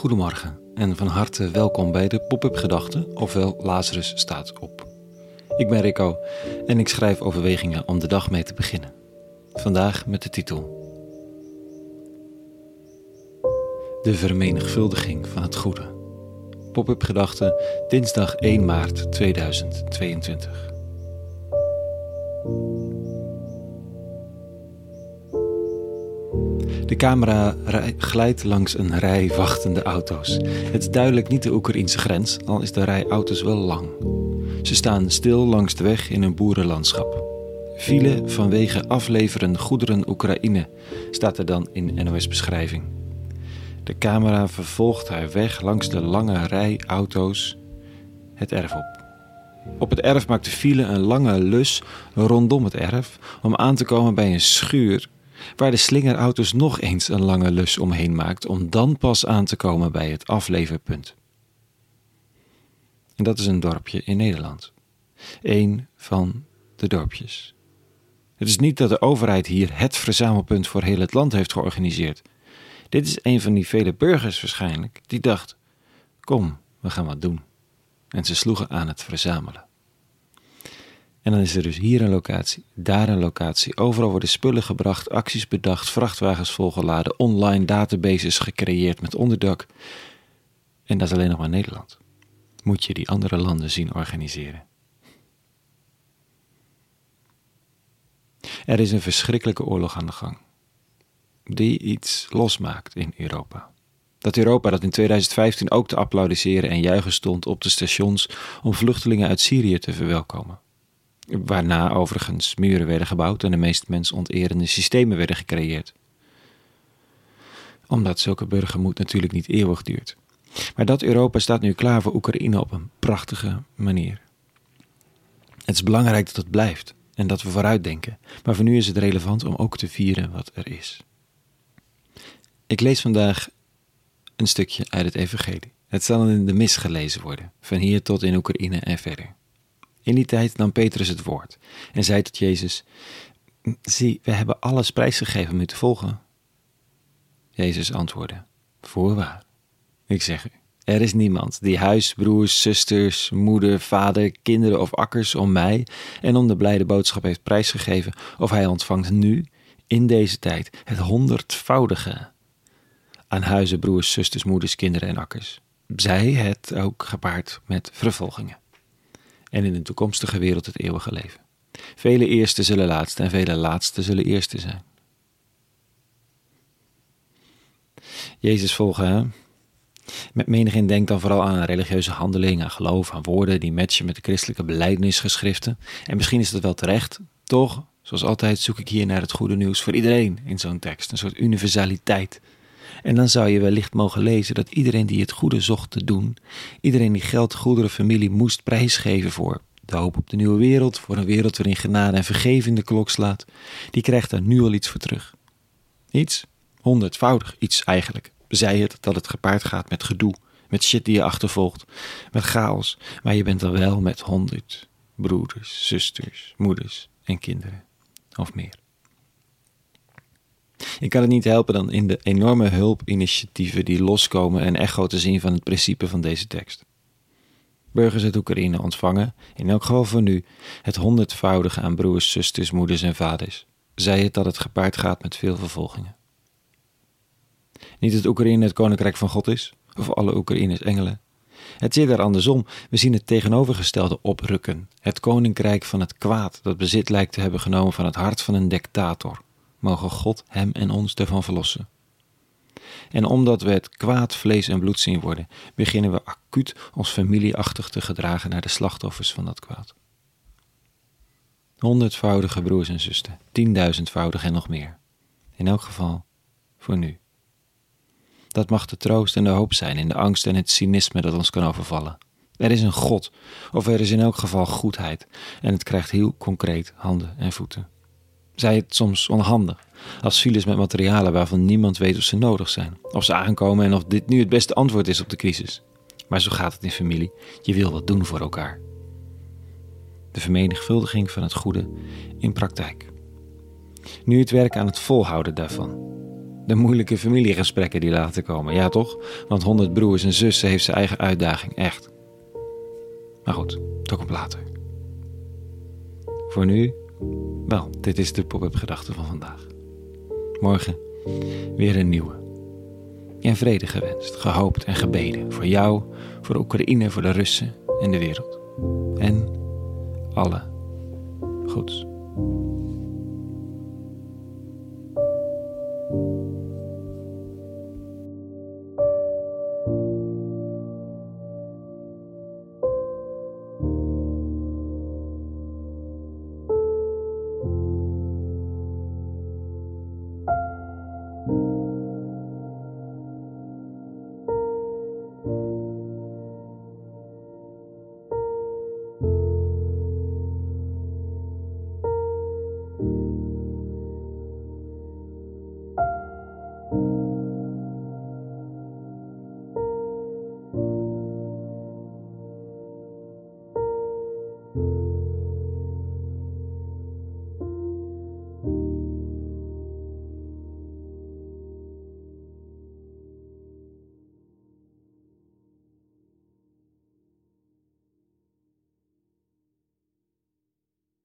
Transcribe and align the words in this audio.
Goedemorgen 0.00 0.58
en 0.74 0.96
van 0.96 1.06
harte 1.06 1.50
welkom 1.50 1.92
bij 1.92 2.08
de 2.08 2.20
Pop-up 2.20 2.56
Gedachten, 2.56 3.16
ofwel 3.16 3.56
Lazarus 3.58 4.12
staat 4.16 4.58
op. 4.58 4.86
Ik 5.56 5.68
ben 5.68 5.80
Rico 5.80 6.16
en 6.66 6.78
ik 6.78 6.88
schrijf 6.88 7.20
overwegingen 7.20 7.88
om 7.88 7.98
de 7.98 8.06
dag 8.06 8.30
mee 8.30 8.42
te 8.42 8.54
beginnen. 8.54 8.92
Vandaag 9.52 10.06
met 10.06 10.22
de 10.22 10.28
titel 10.28 10.78
De 14.02 14.14
vermenigvuldiging 14.14 15.28
van 15.28 15.42
het 15.42 15.56
goede. 15.56 15.94
Pop-up 16.72 17.02
Gedachten, 17.02 17.54
dinsdag 17.88 18.34
1 18.34 18.64
maart 18.64 19.12
2022. 19.12 20.70
De 26.90 26.96
camera 26.96 27.56
glijdt 27.96 28.44
langs 28.44 28.78
een 28.78 28.98
rij 28.98 29.32
wachtende 29.36 29.82
auto's. 29.82 30.38
Het 30.46 30.82
is 30.82 30.90
duidelijk 30.90 31.28
niet 31.28 31.42
de 31.42 31.52
Oekraïnse 31.52 31.98
grens, 31.98 32.38
al 32.44 32.62
is 32.62 32.72
de 32.72 32.84
rij 32.84 33.06
auto's 33.08 33.42
wel 33.42 33.56
lang. 33.56 33.88
Ze 34.62 34.74
staan 34.74 35.10
stil 35.10 35.46
langs 35.46 35.74
de 35.74 35.84
weg 35.84 36.10
in 36.10 36.22
een 36.22 36.34
boerenlandschap. 36.34 37.24
File 37.76 38.22
vanwege 38.26 38.88
afleveren 38.88 39.58
goederen 39.58 40.08
Oekraïne, 40.08 40.68
staat 41.10 41.38
er 41.38 41.44
dan 41.44 41.68
in 41.72 41.94
NOS-beschrijving. 41.94 42.82
De 43.84 43.98
camera 43.98 44.48
vervolgt 44.48 45.08
haar 45.08 45.32
weg 45.32 45.60
langs 45.60 45.88
de 45.88 46.00
lange 46.00 46.46
rij 46.46 46.80
auto's 46.86 47.56
het 48.34 48.52
erf 48.52 48.72
op. 48.72 49.04
Op 49.78 49.90
het 49.90 50.00
erf 50.00 50.28
maakt 50.28 50.44
de 50.44 50.50
file 50.50 50.82
een 50.82 51.00
lange 51.00 51.40
lus 51.40 51.82
rondom 52.14 52.64
het 52.64 52.74
erf 52.74 53.38
om 53.42 53.56
aan 53.56 53.74
te 53.74 53.84
komen 53.84 54.14
bij 54.14 54.32
een 54.32 54.40
schuur 54.40 55.08
waar 55.56 55.70
de 55.70 55.76
slingerauto's 55.76 56.52
nog 56.52 56.80
eens 56.80 57.08
een 57.08 57.22
lange 57.22 57.50
lus 57.50 57.78
omheen 57.78 58.14
maakt 58.14 58.46
om 58.46 58.70
dan 58.70 58.98
pas 58.98 59.26
aan 59.26 59.44
te 59.44 59.56
komen 59.56 59.92
bij 59.92 60.10
het 60.10 60.26
afleverpunt. 60.26 61.14
En 63.16 63.24
dat 63.24 63.38
is 63.38 63.46
een 63.46 63.60
dorpje 63.60 64.02
in 64.04 64.16
Nederland. 64.16 64.72
Eén 65.42 65.86
van 65.96 66.44
de 66.76 66.86
dorpjes. 66.86 67.54
Het 68.36 68.48
is 68.48 68.58
niet 68.58 68.76
dat 68.76 68.88
de 68.88 69.00
overheid 69.00 69.46
hier 69.46 69.78
het 69.78 69.96
verzamelpunt 69.96 70.68
voor 70.68 70.82
heel 70.82 71.00
het 71.00 71.14
land 71.14 71.32
heeft 71.32 71.52
georganiseerd. 71.52 72.22
Dit 72.88 73.06
is 73.06 73.18
een 73.22 73.40
van 73.40 73.54
die 73.54 73.66
vele 73.66 73.94
burgers 73.94 74.40
waarschijnlijk 74.40 75.00
die 75.06 75.20
dacht: 75.20 75.56
kom, 76.20 76.58
we 76.80 76.90
gaan 76.90 77.06
wat 77.06 77.22
doen. 77.22 77.40
En 78.08 78.24
ze 78.24 78.34
sloegen 78.34 78.70
aan 78.70 78.88
het 78.88 79.02
verzamelen. 79.02 79.64
En 81.30 81.36
dan 81.36 81.44
is 81.44 81.56
er 81.56 81.62
dus 81.62 81.78
hier 81.78 82.02
een 82.02 82.10
locatie, 82.10 82.64
daar 82.74 83.08
een 83.08 83.18
locatie. 83.18 83.76
Overal 83.76 84.10
worden 84.10 84.28
spullen 84.28 84.62
gebracht, 84.62 85.10
acties 85.10 85.48
bedacht, 85.48 85.90
vrachtwagens 85.90 86.50
volgeladen, 86.50 87.18
online 87.18 87.64
databases 87.64 88.38
gecreëerd 88.38 89.00
met 89.00 89.14
onderdak. 89.14 89.66
En 90.84 90.98
dat 90.98 91.08
is 91.08 91.14
alleen 91.14 91.28
nog 91.28 91.38
maar 91.38 91.48
Nederland. 91.48 91.98
Moet 92.62 92.84
je 92.84 92.94
die 92.94 93.08
andere 93.08 93.36
landen 93.36 93.70
zien 93.70 93.94
organiseren. 93.94 94.66
Er 98.64 98.80
is 98.80 98.92
een 98.92 99.00
verschrikkelijke 99.00 99.64
oorlog 99.64 99.96
aan 99.96 100.06
de 100.06 100.12
gang, 100.12 100.38
die 101.44 101.78
iets 101.78 102.26
losmaakt 102.30 102.96
in 102.96 103.12
Europa. 103.16 103.70
Dat 104.18 104.36
Europa 104.36 104.70
dat 104.70 104.82
in 104.82 104.90
2015 104.90 105.70
ook 105.70 105.88
te 105.88 105.96
applaudisseren 105.96 106.70
en 106.70 106.80
juichen 106.80 107.12
stond 107.12 107.46
op 107.46 107.62
de 107.62 107.68
stations 107.68 108.28
om 108.62 108.74
vluchtelingen 108.74 109.28
uit 109.28 109.40
Syrië 109.40 109.78
te 109.78 109.92
verwelkomen. 109.92 110.60
Waarna 111.30 111.90
overigens 111.90 112.54
muren 112.54 112.86
werden 112.86 113.06
gebouwd 113.06 113.44
en 113.44 113.50
de 113.50 113.56
meest 113.56 113.88
mensonterende 113.88 114.66
systemen 114.66 115.16
werden 115.16 115.36
gecreëerd. 115.36 115.92
Omdat 117.86 118.18
zulke 118.18 118.46
burgermoed 118.46 118.98
natuurlijk 118.98 119.32
niet 119.32 119.48
eeuwig 119.48 119.82
duurt. 119.82 120.16
Maar 120.76 120.84
dat 120.84 121.02
Europa 121.02 121.38
staat 121.38 121.60
nu 121.60 121.72
klaar 121.72 122.02
voor 122.02 122.14
Oekraïne 122.14 122.60
op 122.60 122.72
een 122.72 122.90
prachtige 122.98 123.62
manier. 123.74 124.20
Het 125.64 125.74
is 125.74 125.82
belangrijk 125.82 126.26
dat 126.26 126.36
het 126.36 126.50
blijft 126.50 126.94
en 127.14 127.26
dat 127.26 127.42
we 127.42 127.50
vooruitdenken, 127.50 128.18
maar 128.44 128.54
voor 128.54 128.64
nu 128.64 128.76
is 128.76 128.86
het 128.86 128.96
relevant 128.96 129.44
om 129.44 129.54
ook 129.54 129.76
te 129.76 129.88
vieren 129.88 130.32
wat 130.32 130.50
er 130.54 130.68
is. 130.68 131.00
Ik 132.66 132.80
lees 132.80 133.00
vandaag 133.00 133.48
een 134.36 134.46
stukje 134.46 134.84
uit 134.88 135.04
het 135.04 135.14
Evangelie. 135.14 135.72
Het 135.88 136.04
zal 136.04 136.28
in 136.28 136.46
de 136.46 136.52
mis 136.52 136.76
gelezen 136.76 137.22
worden, 137.22 137.52
van 137.60 137.78
hier 137.78 138.02
tot 138.02 138.22
in 138.22 138.34
Oekraïne 138.34 138.78
en 138.78 138.98
verder. 138.98 139.34
In 140.02 140.14
die 140.14 140.24
tijd 140.24 140.56
nam 140.56 140.72
Petrus 140.72 141.08
het 141.08 141.22
woord 141.22 141.58
en 141.92 142.04
zei 142.04 142.22
tot 142.22 142.38
Jezus: 142.38 142.84
Zie, 143.82 144.20
we 144.22 144.32
hebben 144.32 144.60
alles 144.60 144.90
prijsgegeven 144.90 145.52
om 145.52 145.60
u 145.60 145.66
te 145.66 145.76
volgen. 145.76 146.20
Jezus 147.50 147.92
antwoordde: 147.92 148.42
Voorwaar, 148.80 149.42
ik 150.06 150.22
zeg 150.22 150.46
u, 150.46 150.50
er 150.84 151.00
is 151.00 151.14
niemand 151.14 151.62
die 151.62 151.78
huis, 151.78 152.14
broers, 152.14 152.62
zusters, 152.62 153.30
moeder, 153.30 153.80
vader, 153.80 154.32
kinderen 154.42 154.80
of 154.80 154.94
akkers 154.94 155.34
om 155.34 155.52
mij 155.52 155.86
en 156.20 156.36
om 156.36 156.48
de 156.48 156.56
blijde 156.56 156.84
boodschap 156.84 157.22
heeft 157.22 157.42
prijsgegeven, 157.42 158.12
of 158.38 158.50
hij 158.50 158.66
ontvangt 158.66 159.10
nu, 159.10 159.46
in 159.86 160.06
deze 160.06 160.38
tijd, 160.38 160.70
het 160.84 160.98
honderdvoudige 160.98 162.30
aan 163.28 163.42
huizen, 163.42 163.78
broers, 163.78 164.12
zusters, 164.12 164.44
moeders, 164.44 164.76
kinderen 164.76 165.08
en 165.08 165.16
akkers. 165.16 165.60
Zij 165.96 166.32
het 166.32 166.74
ook 166.74 167.02
gepaard 167.02 167.60
met 167.66 167.90
vervolgingen 167.92 168.59
en 169.50 169.64
in 169.64 169.72
de 169.72 169.82
toekomstige 169.82 170.38
wereld 170.38 170.66
het 170.66 170.80
eeuwige 170.80 171.12
leven. 171.12 171.40
Vele 171.94 172.26
eerste 172.26 172.62
zullen 172.62 172.86
laatste 172.86 173.22
en 173.22 173.30
vele 173.30 173.54
laatste 173.54 174.02
zullen 174.02 174.24
eerste 174.24 174.60
zijn. 174.60 174.82
Jezus 178.38 178.74
volgen, 178.74 179.06
hè? 179.06 179.22
Met 180.32 180.46
menigeen 180.46 180.86
denkt 180.86 181.08
dan 181.08 181.20
vooral 181.20 181.42
aan 181.42 181.62
religieuze 181.62 182.10
handelingen, 182.10 182.64
aan 182.64 182.70
geloof, 182.70 183.10
aan 183.10 183.22
woorden 183.22 183.60
die 183.60 183.72
matchen 183.72 184.06
met 184.06 184.14
de 184.14 184.20
christelijke 184.22 184.64
belijdenisgeschriften. 184.64 185.78
En 186.04 186.16
misschien 186.16 186.40
is 186.40 186.50
dat 186.50 186.62
wel 186.62 186.74
terecht, 186.74 187.20
toch? 187.44 187.84
Zoals 188.02 188.24
altijd 188.24 188.58
zoek 188.58 188.78
ik 188.78 188.88
hier 188.88 189.06
naar 189.06 189.20
het 189.20 189.32
goede 189.32 189.56
nieuws 189.56 189.82
voor 189.82 189.94
iedereen 189.94 190.38
in 190.44 190.58
zo'n 190.58 190.78
tekst, 190.78 191.12
een 191.12 191.18
soort 191.18 191.38
universaliteit. 191.38 192.40
En 193.02 193.14
dan 193.14 193.28
zou 193.28 193.48
je 193.48 193.60
wellicht 193.60 193.94
mogen 193.94 194.22
lezen 194.22 194.54
dat 194.54 194.70
iedereen 194.70 195.06
die 195.06 195.20
het 195.20 195.32
goede 195.32 195.60
zocht 195.60 195.90
te 195.90 196.04
doen, 196.04 196.36
iedereen 196.80 197.12
die 197.12 197.22
geld, 197.22 197.54
goederen, 197.54 197.90
familie 197.90 198.30
moest 198.30 198.62
prijsgeven 198.62 199.30
voor 199.30 199.60
de 199.90 199.96
hoop 199.96 200.16
op 200.16 200.30
de 200.30 200.36
nieuwe 200.36 200.58
wereld, 200.58 200.98
voor 200.98 201.16
een 201.16 201.24
wereld 201.24 201.56
waarin 201.56 201.76
genade 201.76 202.16
en 202.16 202.24
vergeving 202.24 202.76
de 202.76 202.82
klok 202.82 203.10
slaat, 203.10 203.44
die 203.90 204.02
krijgt 204.02 204.30
daar 204.30 204.42
nu 204.42 204.60
al 204.60 204.72
iets 204.72 204.88
voor 204.88 205.00
terug. 205.00 205.34
Iets, 206.10 206.44
honderdvoudig 206.80 207.56
iets 207.58 207.84
eigenlijk. 207.84 208.32
Zij 208.48 208.78
het 208.78 208.96
dat 209.00 209.14
het 209.14 209.28
gepaard 209.28 209.64
gaat 209.64 209.90
met 209.90 210.02
gedoe, 210.02 210.34
met 210.68 210.82
shit 210.82 211.04
die 211.04 211.14
je 211.14 211.22
achtervolgt, 211.22 211.84
met 212.32 212.42
chaos, 212.42 212.98
maar 213.22 213.34
je 213.34 213.42
bent 213.42 213.62
er 213.62 213.72
wel 213.72 214.00
met 214.00 214.20
honderd 214.20 214.88
broeders, 215.14 215.86
zusters, 215.86 216.54
moeders 216.56 217.08
en 217.24 217.38
kinderen 217.38 217.84
of 218.36 218.54
meer. 218.54 218.74
Ik 221.00 221.10
kan 221.10 221.20
het 221.20 221.30
niet 221.30 221.44
helpen 221.44 221.74
dan 221.74 221.90
in 221.90 222.06
de 222.06 222.18
enorme 222.22 222.68
hulpinitiatieven 222.68 223.84
die 223.84 224.02
loskomen 224.02 224.66
een 224.66 224.76
echo 224.76 225.06
te 225.06 225.18
zien 225.18 225.40
van 225.40 225.52
het 225.52 225.64
principe 225.64 226.08
van 226.08 226.20
deze 226.20 226.46
tekst. 226.46 226.84
Burgers 227.92 228.24
uit 228.24 228.36
Oekraïne 228.36 228.82
ontvangen, 228.82 229.34
in 229.54 229.70
elk 229.70 229.84
geval 229.84 230.04
voor 230.04 230.22
nu, 230.22 230.44
het 230.82 230.96
honderdvoudige 230.96 231.80
aan 231.80 231.94
broers, 231.94 232.30
zusters, 232.30 232.70
moeders 232.70 233.02
en 233.02 233.14
vaders, 233.14 233.66
zij 233.94 234.22
het 234.22 234.34
dat 234.34 234.44
het 234.44 234.58
gepaard 234.58 234.96
gaat 234.96 235.22
met 235.22 235.36
veel 235.36 235.56
vervolgingen. 235.56 236.16
Niet 237.98 238.12
dat 238.12 238.26
Oekraïne 238.26 238.64
het 238.64 238.72
koninkrijk 238.72 239.16
van 239.16 239.28
God 239.28 239.48
is, 239.48 239.72
of 239.98 240.10
alle 240.10 240.36
Oekraïners 240.36 240.80
engelen. 240.80 241.20
Het 241.78 241.94
zit 241.94 242.08
er 242.08 242.22
andersom. 242.22 242.66
We 242.90 242.96
zien 242.96 243.12
het 243.12 243.26
tegenovergestelde 243.26 244.18
oprukken. 244.22 244.88
Het 245.00 245.20
koninkrijk 245.20 245.84
van 245.84 246.00
het 246.00 246.18
kwaad 246.18 246.60
dat 246.62 246.76
bezit 246.76 247.08
lijkt 247.08 247.32
te 247.32 247.40
hebben 247.40 247.60
genomen 247.60 247.92
van 247.92 248.04
het 248.04 248.14
hart 248.14 248.42
van 248.42 248.54
een 248.54 248.68
dictator 248.68 249.40
mogen 249.80 250.10
God 250.10 250.44
hem 250.46 250.72
en 250.72 250.90
ons 250.90 251.14
ervan 251.14 251.42
verlossen. 251.42 251.88
En 253.10 253.24
omdat 253.24 253.62
we 253.62 253.70
het 253.70 253.88
kwaad 253.88 254.36
vlees 254.36 254.68
en 254.68 254.80
bloed 254.80 255.00
zien 255.00 255.20
worden, 255.20 255.48
beginnen 255.74 256.12
we 256.12 256.24
acuut 256.24 256.74
ons 256.94 257.10
familieachtig 257.10 257.88
te 257.88 258.00
gedragen 258.00 258.50
naar 258.50 258.60
de 258.60 258.68
slachtoffers 258.68 259.32
van 259.32 259.44
dat 259.44 259.60
kwaad. 259.60 259.94
Honderdvoudige 261.78 262.62
broers 262.62 262.88
en 262.88 263.00
zusters, 263.00 263.36
tienduizendvoudig 263.52 264.44
en 264.44 264.52
nog 264.52 264.68
meer. 264.68 264.98
In 265.56 265.66
elk 265.66 265.82
geval 265.82 266.24
voor 266.78 266.98
nu. 266.98 267.18
Dat 268.48 268.70
mag 268.70 268.86
de 268.86 268.96
troost 268.96 269.36
en 269.36 269.44
de 269.44 269.50
hoop 269.50 269.74
zijn 269.74 269.96
in 269.96 270.08
de 270.08 270.14
angst 270.14 270.46
en 270.46 270.54
het 270.54 270.70
cynisme 270.70 271.20
dat 271.20 271.34
ons 271.34 271.50
kan 271.50 271.64
overvallen. 271.64 272.18
Er 272.56 272.70
is 272.70 272.82
een 272.82 272.92
God, 272.92 273.32
of 273.72 273.86
er 273.86 274.00
is 274.00 274.10
in 274.10 274.20
elk 274.20 274.36
geval 274.36 274.66
goedheid, 274.66 275.26
en 275.62 275.72
het 275.72 275.82
krijgt 275.82 276.10
heel 276.10 276.34
concreet 276.38 276.92
handen 276.96 277.34
en 277.38 277.52
voeten 277.52 277.88
zij 278.60 278.74
het 278.74 278.94
soms 278.94 279.28
onhandig. 279.28 279.88
Als 280.22 280.40
files 280.40 280.64
met 280.64 280.76
materialen 280.76 281.32
waarvan 281.32 281.64
niemand 281.64 281.98
weet 281.98 282.16
of 282.16 282.22
ze 282.22 282.36
nodig 282.36 282.68
zijn. 282.68 282.98
Of 283.02 283.24
ze 283.24 283.34
aankomen 283.34 283.84
en 283.84 283.94
of 283.94 284.04
dit 284.04 284.28
nu 284.28 284.38
het 284.38 284.48
beste 284.48 284.74
antwoord 284.74 285.08
is 285.08 285.20
op 285.20 285.28
de 285.28 285.36
crisis. 285.36 285.82
Maar 286.28 286.40
zo 286.40 286.50
gaat 286.50 286.72
het 286.72 286.82
in 286.82 286.90
familie. 286.90 287.32
Je 287.62 287.74
wil 287.74 287.90
wat 287.90 288.06
doen 288.06 288.24
voor 288.24 288.40
elkaar. 288.40 288.80
De 290.32 290.40
vermenigvuldiging 290.40 291.30
van 291.30 291.42
het 291.42 291.54
goede 291.54 291.88
in 292.38 292.52
praktijk. 292.52 293.08
Nu 294.24 294.38
het 294.38 294.50
werk 294.50 294.76
aan 294.76 294.86
het 294.86 294.98
volhouden 294.98 295.54
daarvan. 295.54 296.08
De 296.66 296.74
moeilijke 296.74 297.18
familiegesprekken 297.18 298.00
die 298.00 298.10
laten 298.10 298.42
komen. 298.42 298.74
Ja, 298.74 298.88
toch? 298.88 299.16
Want 299.48 299.62
honderd 299.62 299.92
broers 299.92 300.24
en 300.24 300.32
zussen 300.32 300.68
heeft 300.68 300.84
zijn 300.84 300.96
eigen 300.96 301.18
uitdaging, 301.18 301.76
echt. 301.76 302.10
Maar 303.44 303.54
goed, 303.54 303.78
dat 304.02 304.18
komt 304.18 304.30
later. 304.30 304.60
Voor 306.48 306.66
nu, 306.66 306.94
wel, 307.66 307.90
dit 308.00 308.18
is 308.18 308.32
de 308.32 308.44
pop-up 308.44 308.74
gedachte 308.74 309.12
van 309.12 309.26
vandaag. 309.26 309.66
Morgen 310.60 310.96
weer 311.76 311.96
een 311.96 312.08
nieuwe. 312.08 312.38
En 313.40 313.56
vrede 313.56 313.86
gewenst, 313.86 314.34
gehoopt 314.34 314.84
en 314.84 314.94
gebeden 314.94 315.52
voor 315.52 315.66
jou, 315.66 316.02
voor 316.40 316.56
Oekraïne, 316.56 317.10
voor 317.10 317.22
de 317.22 317.30
Russen 317.30 317.74
en 318.00 318.10
de 318.10 318.18
wereld. 318.18 318.58
En 319.18 319.48
alle 320.34 320.62
goeds. 321.66 322.09